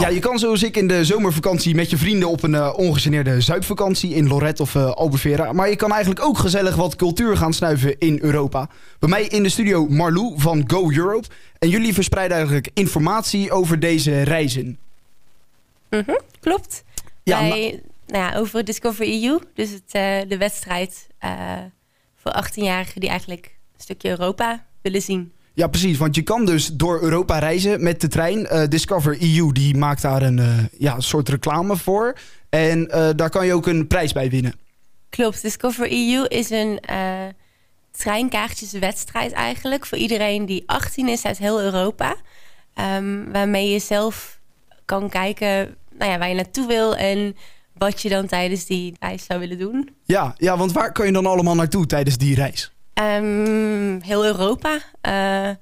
Ja, 0.00 0.08
je 0.08 0.18
kan 0.18 0.38
zoals 0.38 0.62
ik 0.62 0.76
in 0.76 0.88
de 0.88 1.04
zomervakantie 1.04 1.74
met 1.74 1.90
je 1.90 1.96
vrienden 1.96 2.28
op 2.28 2.42
een 2.42 2.52
uh, 2.52 2.72
ongegeneerde 2.76 3.40
zuidvakantie 3.40 4.14
in 4.14 4.28
Lorette 4.28 4.62
of 4.62 4.74
uh, 4.74 4.90
Albufeira. 4.90 5.52
Maar 5.52 5.68
je 5.68 5.76
kan 5.76 5.90
eigenlijk 5.90 6.24
ook 6.24 6.38
gezellig 6.38 6.76
wat 6.76 6.96
cultuur 6.96 7.36
gaan 7.36 7.52
snuiven 7.52 7.98
in 7.98 8.18
Europa. 8.22 8.68
Bij 8.98 9.08
mij 9.08 9.24
in 9.24 9.42
de 9.42 9.48
studio 9.48 9.86
Marlou 9.86 10.34
van 10.36 10.64
Go 10.66 10.90
Europe. 10.92 11.28
En 11.58 11.68
jullie 11.68 11.94
verspreiden 11.94 12.36
eigenlijk 12.36 12.70
informatie 12.74 13.50
over 13.50 13.80
deze 13.80 14.22
reizen. 14.22 14.78
Mm 15.90 16.02
-hmm, 16.06 16.20
klopt. 16.40 16.84
Ja, 17.22 17.40
Wij, 17.40 17.82
nou 18.06 18.24
ja, 18.24 18.38
over 18.38 18.64
Discover 18.64 19.06
EU, 19.22 19.38
dus 19.54 19.70
het, 19.70 19.94
uh, 19.94 20.28
de 20.28 20.36
wedstrijd 20.38 21.06
voor 22.16 22.44
18-jarigen 22.44 23.00
die 23.00 23.08
eigenlijk 23.08 23.46
een 23.46 23.82
stukje 23.82 24.08
Europa 24.10 24.66
willen 24.82 25.02
zien. 25.02 25.32
Ja, 25.58 25.66
precies. 25.66 25.98
Want 25.98 26.14
je 26.14 26.22
kan 26.22 26.44
dus 26.44 26.66
door 26.66 27.02
Europa 27.02 27.38
reizen 27.38 27.82
met 27.82 28.00
de 28.00 28.08
trein. 28.08 28.38
Uh, 28.38 28.62
Discover 28.68 29.22
EU 29.22 29.52
die 29.52 29.76
maakt 29.76 30.02
daar 30.02 30.22
een 30.22 30.38
uh, 30.38 30.58
ja, 30.78 31.00
soort 31.00 31.28
reclame 31.28 31.76
voor. 31.76 32.18
En 32.48 32.78
uh, 32.80 33.08
daar 33.16 33.30
kan 33.30 33.46
je 33.46 33.54
ook 33.54 33.66
een 33.66 33.86
prijs 33.86 34.12
bij 34.12 34.30
winnen. 34.30 34.54
Klopt. 35.08 35.42
Discover 35.42 35.90
EU 35.90 36.24
is 36.24 36.50
een 36.50 36.80
treinkaartjeswedstrijd 37.90 39.32
eigenlijk. 39.32 39.86
Voor 39.86 39.98
iedereen 39.98 40.46
die 40.46 40.62
18 40.66 41.08
is 41.08 41.24
uit 41.24 41.38
heel 41.38 41.62
Europa. 41.62 42.16
Um, 42.96 43.32
waarmee 43.32 43.70
je 43.70 43.78
zelf 43.78 44.40
kan 44.84 45.08
kijken 45.08 45.76
nou 45.98 46.10
ja, 46.10 46.18
waar 46.18 46.28
je 46.28 46.34
naartoe 46.34 46.66
wil 46.66 46.96
en 46.96 47.36
wat 47.74 48.02
je 48.02 48.08
dan 48.08 48.26
tijdens 48.26 48.66
die 48.66 48.96
reis 49.00 49.24
zou 49.24 49.40
willen 49.40 49.58
doen. 49.58 49.90
Ja, 50.04 50.34
ja, 50.36 50.56
want 50.56 50.72
waar 50.72 50.92
kan 50.92 51.06
je 51.06 51.12
dan 51.12 51.26
allemaal 51.26 51.54
naartoe 51.54 51.86
tijdens 51.86 52.16
die 52.16 52.34
reis? 52.34 52.72
Um, 53.00 54.00
heel 54.00 54.24
Europa. 54.24 54.74
Uh, 54.74 55.54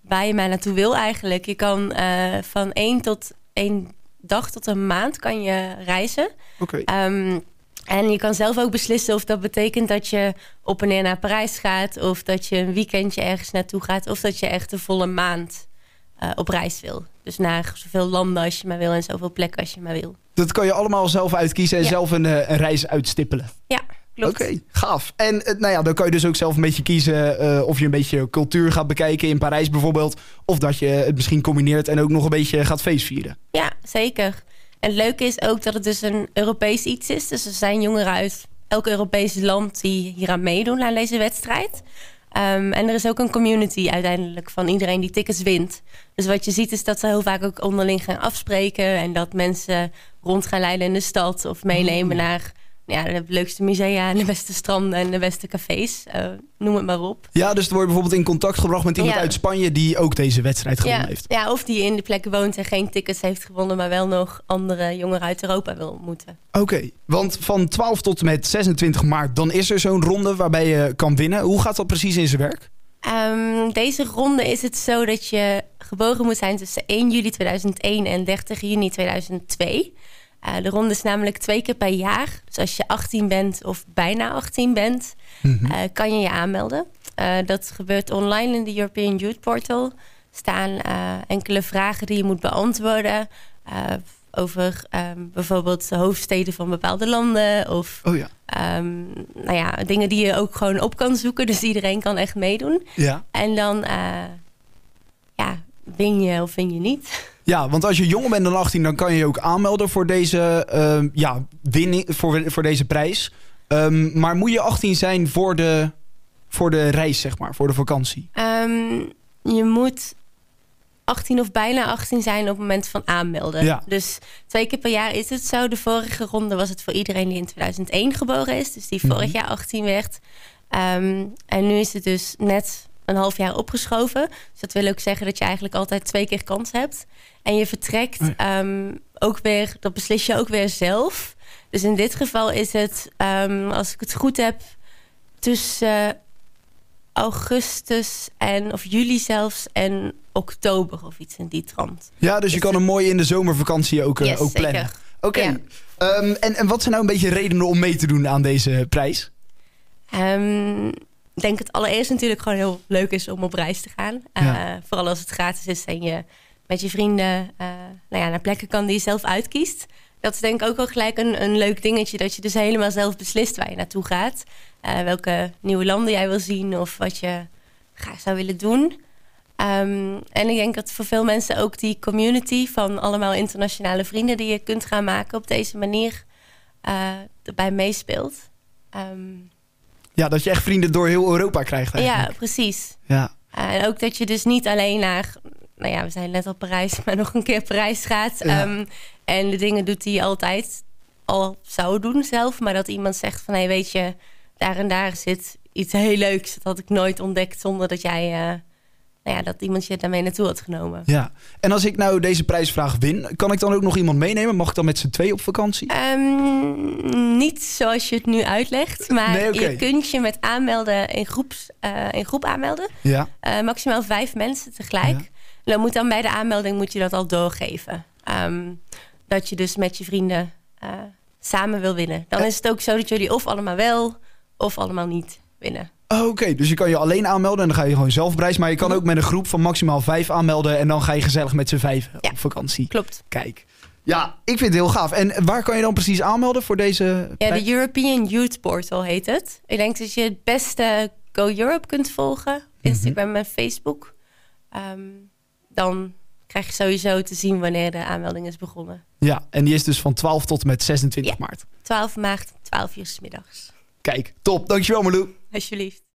waar 0.00 0.26
je 0.26 0.34
maar 0.34 0.48
naartoe 0.48 0.74
wil 0.74 0.96
eigenlijk. 0.96 1.46
Je 1.46 1.54
kan 1.54 1.92
uh, 1.96 2.34
van 2.42 2.72
één 2.72 3.00
tot 3.00 3.30
één 3.52 3.88
dag 4.20 4.50
tot 4.50 4.66
een 4.66 4.86
maand 4.86 5.18
kan 5.18 5.42
je 5.42 5.74
reizen. 5.84 6.30
Oké. 6.58 6.82
Okay. 6.82 7.06
Um, 7.06 7.44
en 7.84 8.10
je 8.10 8.18
kan 8.18 8.34
zelf 8.34 8.58
ook 8.58 8.70
beslissen 8.70 9.14
of 9.14 9.24
dat 9.24 9.40
betekent 9.40 9.88
dat 9.88 10.08
je 10.08 10.34
op 10.62 10.82
en 10.82 10.88
neer 10.88 11.02
naar 11.02 11.18
Parijs 11.18 11.58
gaat... 11.58 12.00
of 12.02 12.22
dat 12.22 12.46
je 12.46 12.56
een 12.56 12.72
weekendje 12.72 13.22
ergens 13.22 13.50
naartoe 13.50 13.82
gaat... 13.82 14.06
of 14.06 14.20
dat 14.20 14.38
je 14.38 14.46
echt 14.46 14.72
een 14.72 14.78
volle 14.78 15.06
maand 15.06 15.68
uh, 16.22 16.30
op 16.34 16.48
reis 16.48 16.80
wil. 16.80 17.04
Dus 17.22 17.36
naar 17.36 17.72
zoveel 17.74 18.06
landen 18.06 18.42
als 18.44 18.60
je 18.60 18.66
maar 18.66 18.78
wil 18.78 18.92
en 18.92 19.02
zoveel 19.02 19.32
plekken 19.32 19.60
als 19.60 19.74
je 19.74 19.80
maar 19.80 20.00
wil. 20.00 20.16
Dat 20.34 20.52
kan 20.52 20.66
je 20.66 20.72
allemaal 20.72 21.08
zelf 21.08 21.34
uitkiezen 21.34 21.78
en 21.78 21.82
ja. 21.82 21.90
zelf 21.90 22.10
een, 22.10 22.24
een 22.24 22.56
reis 22.56 22.86
uitstippelen. 22.86 23.50
Ja, 23.66 23.80
Oké, 24.26 24.42
okay, 24.42 24.62
gaaf. 24.68 25.12
En 25.16 25.34
uh, 25.34 25.54
nou 25.58 25.72
ja, 25.72 25.82
dan 25.82 25.94
kan 25.94 26.06
je 26.06 26.12
dus 26.12 26.26
ook 26.26 26.36
zelf 26.36 26.54
een 26.54 26.60
beetje 26.60 26.82
kiezen 26.82 27.42
uh, 27.42 27.66
of 27.66 27.78
je 27.78 27.84
een 27.84 27.90
beetje 27.90 28.30
cultuur 28.30 28.72
gaat 28.72 28.86
bekijken 28.86 29.28
in 29.28 29.38
Parijs 29.38 29.70
bijvoorbeeld. 29.70 30.20
Of 30.44 30.58
dat 30.58 30.78
je 30.78 30.86
het 30.86 31.14
misschien 31.14 31.40
combineert 31.40 31.88
en 31.88 32.00
ook 32.00 32.10
nog 32.10 32.24
een 32.24 32.30
beetje 32.30 32.64
gaat 32.64 32.82
feestvieren. 32.82 33.38
Ja, 33.50 33.72
zeker. 33.82 34.42
En 34.80 34.88
het 34.88 34.98
leuke 34.98 35.24
is 35.24 35.40
ook 35.42 35.62
dat 35.62 35.74
het 35.74 35.84
dus 35.84 36.02
een 36.02 36.28
Europees 36.32 36.84
iets 36.84 37.10
is. 37.10 37.28
Dus 37.28 37.46
er 37.46 37.52
zijn 37.52 37.82
jongeren 37.82 38.12
uit 38.12 38.46
elk 38.68 38.86
Europees 38.86 39.34
land 39.34 39.80
die 39.80 40.14
hier 40.16 40.30
aan 40.30 40.42
meedoen 40.42 40.82
aan 40.82 40.94
deze 40.94 41.18
wedstrijd. 41.18 41.82
Um, 42.36 42.72
en 42.72 42.88
er 42.88 42.94
is 42.94 43.06
ook 43.06 43.18
een 43.18 43.30
community 43.30 43.88
uiteindelijk 43.90 44.50
van 44.50 44.68
iedereen 44.68 45.00
die 45.00 45.10
tickets 45.10 45.42
wint. 45.42 45.82
Dus 46.14 46.26
wat 46.26 46.44
je 46.44 46.50
ziet 46.50 46.72
is 46.72 46.84
dat 46.84 47.00
ze 47.00 47.06
heel 47.06 47.22
vaak 47.22 47.44
ook 47.44 47.64
onderling 47.64 48.04
gaan 48.04 48.20
afspreken. 48.20 48.84
En 48.84 49.12
dat 49.12 49.32
mensen 49.32 49.92
rond 50.22 50.46
gaan 50.46 50.60
leiden 50.60 50.86
in 50.86 50.92
de 50.92 51.00
stad 51.00 51.44
of 51.44 51.64
meenemen 51.64 52.16
oh. 52.16 52.22
naar 52.22 52.52
ja, 52.90 53.04
de 53.04 53.24
leukste 53.28 53.62
musea 53.62 54.10
en 54.10 54.16
de 54.16 54.24
beste 54.24 54.52
stranden 54.52 54.98
en 54.98 55.10
de 55.10 55.18
beste 55.18 55.46
cafés. 55.46 56.04
Uh, 56.14 56.26
noem 56.58 56.74
het 56.74 56.86
maar 56.86 57.00
op. 57.00 57.28
Ja, 57.32 57.54
dus 57.54 57.66
er 57.66 57.72
wordt 57.72 57.86
bijvoorbeeld 57.86 58.18
in 58.18 58.24
contact 58.24 58.58
gebracht 58.58 58.84
met 58.84 58.96
iemand 58.96 59.14
ja. 59.14 59.20
uit 59.20 59.32
Spanje 59.32 59.72
die 59.72 59.98
ook 59.98 60.14
deze 60.14 60.42
wedstrijd 60.42 60.80
gewonnen 60.80 61.02
ja. 61.02 61.08
heeft. 61.08 61.24
Ja, 61.28 61.52
of 61.52 61.64
die 61.64 61.82
in 61.82 61.96
de 61.96 62.02
plek 62.02 62.24
woont 62.30 62.56
en 62.56 62.64
geen 62.64 62.90
tickets 62.90 63.20
heeft 63.20 63.44
gewonnen, 63.44 63.76
maar 63.76 63.88
wel 63.88 64.06
nog 64.06 64.42
andere 64.46 64.96
jongeren 64.96 65.26
uit 65.26 65.42
Europa 65.42 65.76
wil 65.76 65.90
ontmoeten. 65.90 66.38
Oké, 66.48 66.60
okay, 66.60 66.92
want 67.04 67.38
van 67.40 67.68
12 67.68 68.00
tot 68.00 68.20
en 68.20 68.24
met 68.24 68.46
26 68.46 69.02
maart, 69.02 69.36
dan 69.36 69.52
is 69.52 69.70
er 69.70 69.80
zo'n 69.80 70.02
ronde 70.02 70.36
waarbij 70.36 70.66
je 70.66 70.92
kan 70.96 71.16
winnen. 71.16 71.40
Hoe 71.40 71.60
gaat 71.60 71.76
dat 71.76 71.86
precies 71.86 72.16
in 72.16 72.28
zijn 72.28 72.40
werk? 72.40 72.70
Um, 73.08 73.72
deze 73.72 74.04
ronde 74.04 74.50
is 74.50 74.62
het 74.62 74.76
zo 74.76 75.04
dat 75.04 75.26
je 75.26 75.62
geboren 75.78 76.24
moet 76.24 76.36
zijn 76.36 76.56
tussen 76.56 76.82
1 76.86 77.10
juli 77.10 77.30
2001 77.30 78.06
en 78.06 78.24
30 78.24 78.60
juni 78.60 78.90
2002. 78.90 79.94
Uh, 80.46 80.62
de 80.62 80.68
ronde 80.68 80.90
is 80.90 81.02
namelijk 81.02 81.38
twee 81.38 81.62
keer 81.62 81.74
per 81.74 81.88
jaar. 81.88 82.40
Dus 82.44 82.58
als 82.58 82.76
je 82.76 82.88
18 82.88 83.28
bent 83.28 83.64
of 83.64 83.84
bijna 83.94 84.30
18 84.30 84.74
bent, 84.74 85.14
mm 85.42 85.58
-hmm. 85.58 85.70
uh, 85.70 85.78
kan 85.92 86.14
je 86.14 86.20
je 86.20 86.30
aanmelden. 86.30 86.86
Uh, 87.20 87.36
dat 87.46 87.70
gebeurt 87.70 88.10
online 88.10 88.56
in 88.56 88.64
de 88.64 88.76
European 88.76 89.16
Youth 89.16 89.40
Portal. 89.40 89.92
staan 90.30 90.80
enkele 91.26 91.62
vragen 91.62 92.06
die 92.06 92.16
je 92.16 92.24
moet 92.24 92.40
beantwoorden. 92.40 93.28
over 94.30 94.84
um, 94.94 95.30
bijvoorbeeld 95.34 95.88
de 95.88 95.96
hoofdsteden 95.96 96.52
van 96.52 96.70
bepaalde 96.70 97.08
landen. 97.08 97.70
Of 97.70 98.00
oh 98.04 98.16
ja. 98.16 98.28
um, 98.78 99.12
nou 99.34 99.56
ja, 99.56 99.70
dingen 99.70 100.08
die 100.08 100.26
je 100.26 100.36
ook 100.36 100.54
gewoon 100.54 100.80
op 100.80 100.96
kan 100.96 101.16
zoeken. 101.16 101.46
Dus 101.46 101.62
iedereen 101.62 102.00
kan 102.00 102.16
echt 102.16 102.34
meedoen. 102.34 102.86
Ja. 102.94 103.24
En 103.30 103.54
dan 103.54 103.84
ja, 105.34 105.62
win 105.96 106.22
je 106.22 106.42
of 106.42 106.54
win 106.54 106.74
je 106.74 106.80
niet. 106.80 107.29
Ja, 107.50 107.68
want 107.68 107.84
als 107.84 107.96
je 107.96 108.06
jonger 108.06 108.30
bent 108.30 108.44
dan 108.44 108.56
18, 108.56 108.82
dan 108.82 108.96
kan 108.96 109.12
je 109.12 109.18
je 109.18 109.26
ook 109.26 109.38
aanmelden 109.38 109.88
voor 109.88 110.06
deze, 110.06 110.68
uh, 110.74 111.10
ja, 111.12 111.46
winning, 111.62 112.04
voor, 112.08 112.42
voor 112.50 112.62
deze 112.62 112.84
prijs. 112.84 113.32
Um, 113.68 114.18
maar 114.18 114.36
moet 114.36 114.52
je 114.52 114.60
18 114.60 114.94
zijn 114.94 115.28
voor 115.28 115.56
de, 115.56 115.90
voor 116.48 116.70
de 116.70 116.88
reis, 116.88 117.20
zeg 117.20 117.38
maar, 117.38 117.54
voor 117.54 117.66
de 117.66 117.72
vakantie? 117.72 118.30
Um, 118.34 119.12
je 119.42 119.64
moet 119.64 120.14
18 121.04 121.40
of 121.40 121.52
bijna 121.52 121.84
18 121.84 122.22
zijn 122.22 122.42
op 122.42 122.48
het 122.48 122.58
moment 122.58 122.88
van 122.88 123.02
aanmelden. 123.04 123.64
Ja. 123.64 123.82
Dus 123.86 124.18
twee 124.46 124.66
keer 124.66 124.78
per 124.78 124.90
jaar 124.90 125.14
is 125.14 125.30
het 125.30 125.46
zo. 125.46 125.68
De 125.68 125.76
vorige 125.76 126.24
ronde 126.24 126.54
was 126.54 126.68
het 126.68 126.82
voor 126.82 126.92
iedereen 126.92 127.28
die 127.28 127.38
in 127.38 127.46
2001 127.46 128.14
geboren 128.14 128.56
is. 128.56 128.72
Dus 128.72 128.88
die 128.88 129.00
vorig 129.00 129.16
mm 129.16 129.22
-hmm. 129.22 129.32
jaar 129.32 129.46
18 129.48 129.84
werd. 129.84 130.18
Um, 130.70 131.32
en 131.46 131.66
nu 131.66 131.74
is 131.74 131.92
het 131.92 132.04
dus 132.04 132.34
net 132.38 132.88
een 133.10 133.16
half 133.16 133.36
jaar 133.36 133.56
opgeschoven. 133.56 134.28
Dus 134.28 134.60
dat 134.60 134.72
wil 134.72 134.86
ook 134.88 135.00
zeggen 135.00 135.26
dat 135.26 135.38
je 135.38 135.44
eigenlijk 135.44 135.74
altijd 135.74 136.04
twee 136.04 136.26
keer 136.26 136.44
kans 136.44 136.72
hebt. 136.72 137.06
En 137.42 137.56
je 137.56 137.66
vertrekt 137.66 138.20
um, 138.58 138.98
ook 139.18 139.38
weer, 139.42 139.76
dat 139.80 139.94
beslis 139.94 140.26
je 140.26 140.36
ook 140.36 140.48
weer 140.48 140.68
zelf. 140.68 141.36
Dus 141.70 141.82
in 141.82 141.94
dit 141.94 142.14
geval 142.14 142.50
is 142.50 142.72
het, 142.72 143.08
um, 143.16 143.70
als 143.70 143.92
ik 143.92 144.00
het 144.00 144.14
goed 144.14 144.36
heb, 144.36 144.60
tussen 145.38 146.16
augustus 147.12 148.28
en 148.38 148.72
of 148.72 148.84
juli 148.84 149.18
zelfs 149.18 149.66
en 149.72 150.12
oktober 150.32 151.06
of 151.06 151.18
iets 151.18 151.36
in 151.36 151.46
die 151.46 151.64
trant. 151.64 152.10
Ja, 152.18 152.40
dus 152.40 152.50
je 152.50 152.56
Is 152.56 152.62
kan 152.62 152.74
hem 152.74 152.82
mooi 152.82 153.08
in 153.08 153.16
de 153.16 153.24
zomervakantie 153.24 154.04
ook, 154.04 154.18
Yes, 154.18 154.38
ook 154.38 154.52
plannen. 154.52 154.80
zeker. 154.80 154.96
Oké. 155.20 155.40
Ja. 155.40 155.56
Ehm, 155.98 156.32
en, 156.40 156.54
en 156.54 156.66
wat 156.66 156.80
zijn 156.82 156.94
nou 156.94 157.06
een 157.06 157.12
beetje 157.12 157.28
redenen 157.28 157.66
om 157.66 157.78
mee 157.78 157.96
te 157.96 158.06
doen 158.06 158.28
aan 158.28 158.42
deze 158.42 158.86
prijs? 158.88 159.30
Ehm, 160.10 160.90
denk 161.40 161.58
het 161.58 161.72
allereerst 161.72 162.10
natuurlijk 162.10 162.42
gewoon 162.42 162.58
heel 162.58 162.80
leuk 162.86 163.10
is 163.10 163.28
om 163.28 163.42
op 163.42 163.52
reis 163.54 163.80
te 163.80 163.88
gaan. 163.96 164.22
Eh, 164.32 164.44
Ja. 164.44 164.80
Vooral 164.86 165.08
als 165.08 165.18
het 165.18 165.28
gratis 165.28 165.66
is 165.66 165.84
en 165.84 166.02
je 166.02 166.24
met 166.66 166.80
je 166.80 166.90
vrienden 166.90 167.50
eh, 167.56 167.66
nou 168.08 168.22
ja, 168.24 168.28
naar 168.28 168.40
plekken 168.40 168.68
kan 168.68 168.86
die 168.86 168.94
je 168.94 169.00
zelf 169.00 169.24
uitkiest. 169.24 169.86
Dat 170.20 170.34
is 170.34 170.40
denk 170.40 170.62
ik 170.62 170.68
ook 170.68 170.76
wel 170.76 170.86
gelijk 170.86 171.18
een, 171.18 171.42
een 171.42 171.56
leuk 171.56 171.82
dingetje. 171.82 172.18
Dat 172.18 172.34
je 172.34 172.40
dus 172.40 172.54
helemaal 172.54 172.90
zelf 172.90 173.16
beslist 173.16 173.56
waar 173.56 173.70
je 173.70 173.76
naartoe 173.76 174.04
gaat. 174.06 174.44
Eh, 174.80 175.00
welke 175.00 175.52
nieuwe 175.60 175.84
landen 175.84 176.12
jij 176.12 176.28
wil 176.28 176.40
zien 176.40 176.78
of 176.78 176.96
wat 176.96 177.18
je 177.18 177.46
graag 177.94 178.20
zou 178.20 178.36
willen 178.36 178.56
doen. 178.56 179.00
Ehm, 179.56 180.18
en 180.32 180.48
ik 180.48 180.56
denk 180.56 180.74
dat 180.74 180.92
voor 180.92 181.04
veel 181.04 181.24
mensen 181.24 181.56
ook 181.56 181.78
die 181.78 181.98
community 181.98 182.66
van 182.68 183.00
allemaal 183.00 183.32
internationale 183.32 184.04
vrienden 184.04 184.36
die 184.36 184.50
je 184.50 184.58
kunt 184.58 184.84
gaan 184.84 185.04
maken 185.04 185.38
op 185.38 185.46
deze 185.46 185.78
manier 185.78 186.24
erbij 187.42 187.70
meespeelt. 187.70 188.34
Ehm, 188.90 189.36
Ja, 190.20 190.28
dat 190.28 190.44
je 190.44 190.50
echt 190.50 190.62
vrienden 190.62 190.92
door 190.92 191.08
heel 191.08 191.32
Europa 191.32 191.62
krijgt 191.62 191.92
ja, 191.92 191.98
eigenlijk. 191.98 192.36
precies. 192.36 192.96
Ja. 193.06 193.34
En 193.50 193.86
ook 193.86 193.98
dat 193.98 194.16
je 194.16 194.26
dus 194.26 194.44
niet 194.44 194.66
alleen 194.66 195.00
naar, 195.00 195.34
nou 195.76 195.92
ja, 195.92 196.04
we 196.04 196.10
zijn 196.10 196.30
net 196.30 196.46
al 196.46 196.54
Parijs, 196.54 196.98
maar 197.04 197.16
nog 197.16 197.34
een 197.34 197.42
keer 197.42 197.62
Parijs 197.62 198.04
gaat. 198.04 198.38
Ja. 198.38 198.60
Ehm, 198.60 198.84
en 199.24 199.50
de 199.50 199.56
dingen 199.56 199.84
doet 199.84 200.02
die 200.02 200.14
je 200.14 200.22
altijd 200.22 200.82
al 201.24 201.56
zou 201.62 202.00
doen 202.00 202.22
zelf. 202.22 202.60
Maar 202.60 202.74
dat 202.74 202.88
iemand 202.88 203.16
zegt 203.16 203.42
van, 203.42 203.54
hé, 203.54 203.66
weet 203.66 203.90
je, 203.90 204.14
daar 204.56 204.76
en 204.76 204.88
daar 204.88 205.16
zit 205.16 205.58
iets 205.72 205.92
heel 205.92 206.16
leuks. 206.16 206.54
Dat 206.54 206.62
had 206.62 206.78
ik 206.78 206.88
nooit 206.88 207.20
ontdekt 207.20 207.60
zonder 207.60 207.88
dat 207.88 208.00
jij, 208.00 208.48
uh, 208.48 208.54
nou 209.30 209.44
ja, 209.44 209.52
dat 209.52 209.62
iemand 209.62 209.86
je 209.86 209.96
daarmee 209.96 210.22
naartoe 210.22 210.46
had 210.46 210.60
genomen. 210.60 211.02
ja. 211.06 211.32
En 211.60 211.72
als 211.72 211.84
ik 211.84 211.96
nou 211.96 212.20
deze 212.20 212.44
prijsvraag 212.44 212.96
win, 212.98 213.26
kan 213.36 213.52
ik 213.52 213.58
dan 213.58 213.72
ook 213.72 213.82
nog 213.82 213.96
iemand 213.96 214.18
meenemen? 214.18 214.56
Mag 214.56 214.68
ik 214.68 214.74
dan 214.74 214.84
met 214.84 214.98
z'n 214.98 215.10
twee 215.10 215.32
op 215.32 215.40
vakantie? 215.40 215.92
Um, 216.12 217.36
niet 217.36 217.62
zoals 217.62 218.08
je 218.08 218.14
het 218.16 218.26
nu 218.26 218.42
uitlegt, 218.42 219.08
maar 219.08 219.30
Nee, 219.30 219.52
je 219.52 219.76
kunt 219.76 220.10
je 220.10 220.20
met 220.20 220.36
aanmelden 220.40 221.08
in, 221.08 221.26
groeps, 221.26 221.68
uh, 221.80 222.08
in 222.10 222.24
groep 222.24 222.44
aanmelden. 222.44 222.88
Ja. 223.00 223.28
Uh, 223.42 223.60
maximaal 223.60 224.02
vijf 224.02 224.34
mensen 224.34 224.74
tegelijk. 224.74 225.30
Dan 225.64 225.80
moet 225.80 225.92
dan 225.92 226.08
bij 226.08 226.22
de 226.22 226.30
aanmelding 226.30 226.76
moet 226.76 226.92
je 226.92 226.98
dat 226.98 227.12
al 227.12 227.26
doorgeven. 227.26 228.04
Um, 228.44 228.80
dat 229.28 229.48
je 229.48 229.56
dus 229.56 229.76
met 229.76 229.98
je 229.98 230.04
vrienden 230.04 230.52
uh, 230.84 230.90
samen 231.40 231.80
wil 231.80 231.94
winnen. 231.94 232.24
Dan 232.28 232.42
is 232.42 232.56
het 232.56 232.68
ook 232.68 232.80
zo 232.80 232.96
dat 232.96 233.08
jullie 233.08 233.34
of 233.34 233.46
allemaal 233.46 233.76
wel 233.76 234.16
of 234.56 234.78
allemaal 234.78 235.06
niet 235.06 235.40
winnen. 235.60 235.90
Oh, 236.08 236.26
Oké, 236.26 236.54
dus 236.54 236.68
je 236.68 236.74
kan 236.74 236.88
je 236.88 236.96
alleen 236.96 237.26
aanmelden 237.26 237.60
en 237.62 237.68
dan 237.68 237.76
ga 237.76 237.84
je 237.84 237.94
gewoon 237.94 238.10
zelf 238.10 238.32
op 238.32 238.38
reis. 238.38 238.56
Maar 238.58 238.70
je 238.70 238.76
kan 238.76 238.88
Mhm. 238.88 238.96
ook 238.98 239.04
met 239.04 239.16
een 239.16 239.22
groep 239.22 239.46
van 239.46 239.60
maximaal 239.60 240.00
vijf 240.00 240.30
aanmelden. 240.30 240.78
En 240.78 240.88
dan 240.88 241.02
ga 241.02 241.12
je 241.12 241.22
gezellig 241.22 241.52
met 241.52 241.68
z'n 241.68 241.76
vijf 241.76 242.10
Ja. 242.20 242.30
op 242.30 242.38
vakantie. 242.38 242.88
Klopt. 242.88 243.22
Kijk. 243.28 243.66
Ja, 244.02 244.34
ik 244.44 244.58
vind 244.58 244.60
het 244.60 244.72
heel 244.74 244.88
gaaf. 244.88 245.12
En 245.12 245.44
waar 245.44 245.62
kan 245.62 245.76
je 245.76 245.82
dan 245.82 245.94
precies 245.94 246.22
aanmelden 246.22 246.62
voor 246.62 246.76
deze? 246.76 247.34
Ja, 247.38 247.50
de 247.50 247.68
European 247.70 248.24
Youth 248.26 248.60
Portal 248.60 249.04
heet 249.04 249.26
het. 249.26 249.60
Ik 249.66 249.76
denk 249.76 249.98
dat 249.98 250.12
je 250.12 250.22
het 250.22 250.44
beste 250.44 251.10
Go 251.32 251.48
Europe 251.56 251.86
kunt 251.86 252.10
volgen. 252.10 252.54
Op 252.56 252.62
Instagram 252.80 253.36
en 253.36 253.44
Facebook. 253.44 254.14
Ehm, 254.70 255.00
dan 255.68 256.12
krijg 256.46 256.66
je 256.66 256.72
sowieso 256.72 257.22
te 257.22 257.34
zien 257.34 257.60
wanneer 257.60 257.90
de 257.90 258.04
aanmelding 258.04 258.46
is 258.46 258.56
begonnen. 258.56 259.04
Ja, 259.18 259.46
en 259.50 259.64
die 259.64 259.74
is 259.74 259.84
dus 259.84 260.00
van 260.00 260.14
12 260.14 260.44
tot 260.44 260.60
en 260.62 260.66
met 260.66 260.82
26 260.82 261.32
Ja. 261.32 261.38
maart. 261.46 261.64
12 261.82 262.16
maart, 262.16 262.52
12 262.62 262.96
uur 262.96 263.06
's 263.06 263.20
middags. 263.20 263.72
Kijk, 264.00 264.34
top. 264.42 264.68
Dankjewel 264.68 265.02
Marlou. 265.02 265.28
Alsjeblieft. 265.52 266.02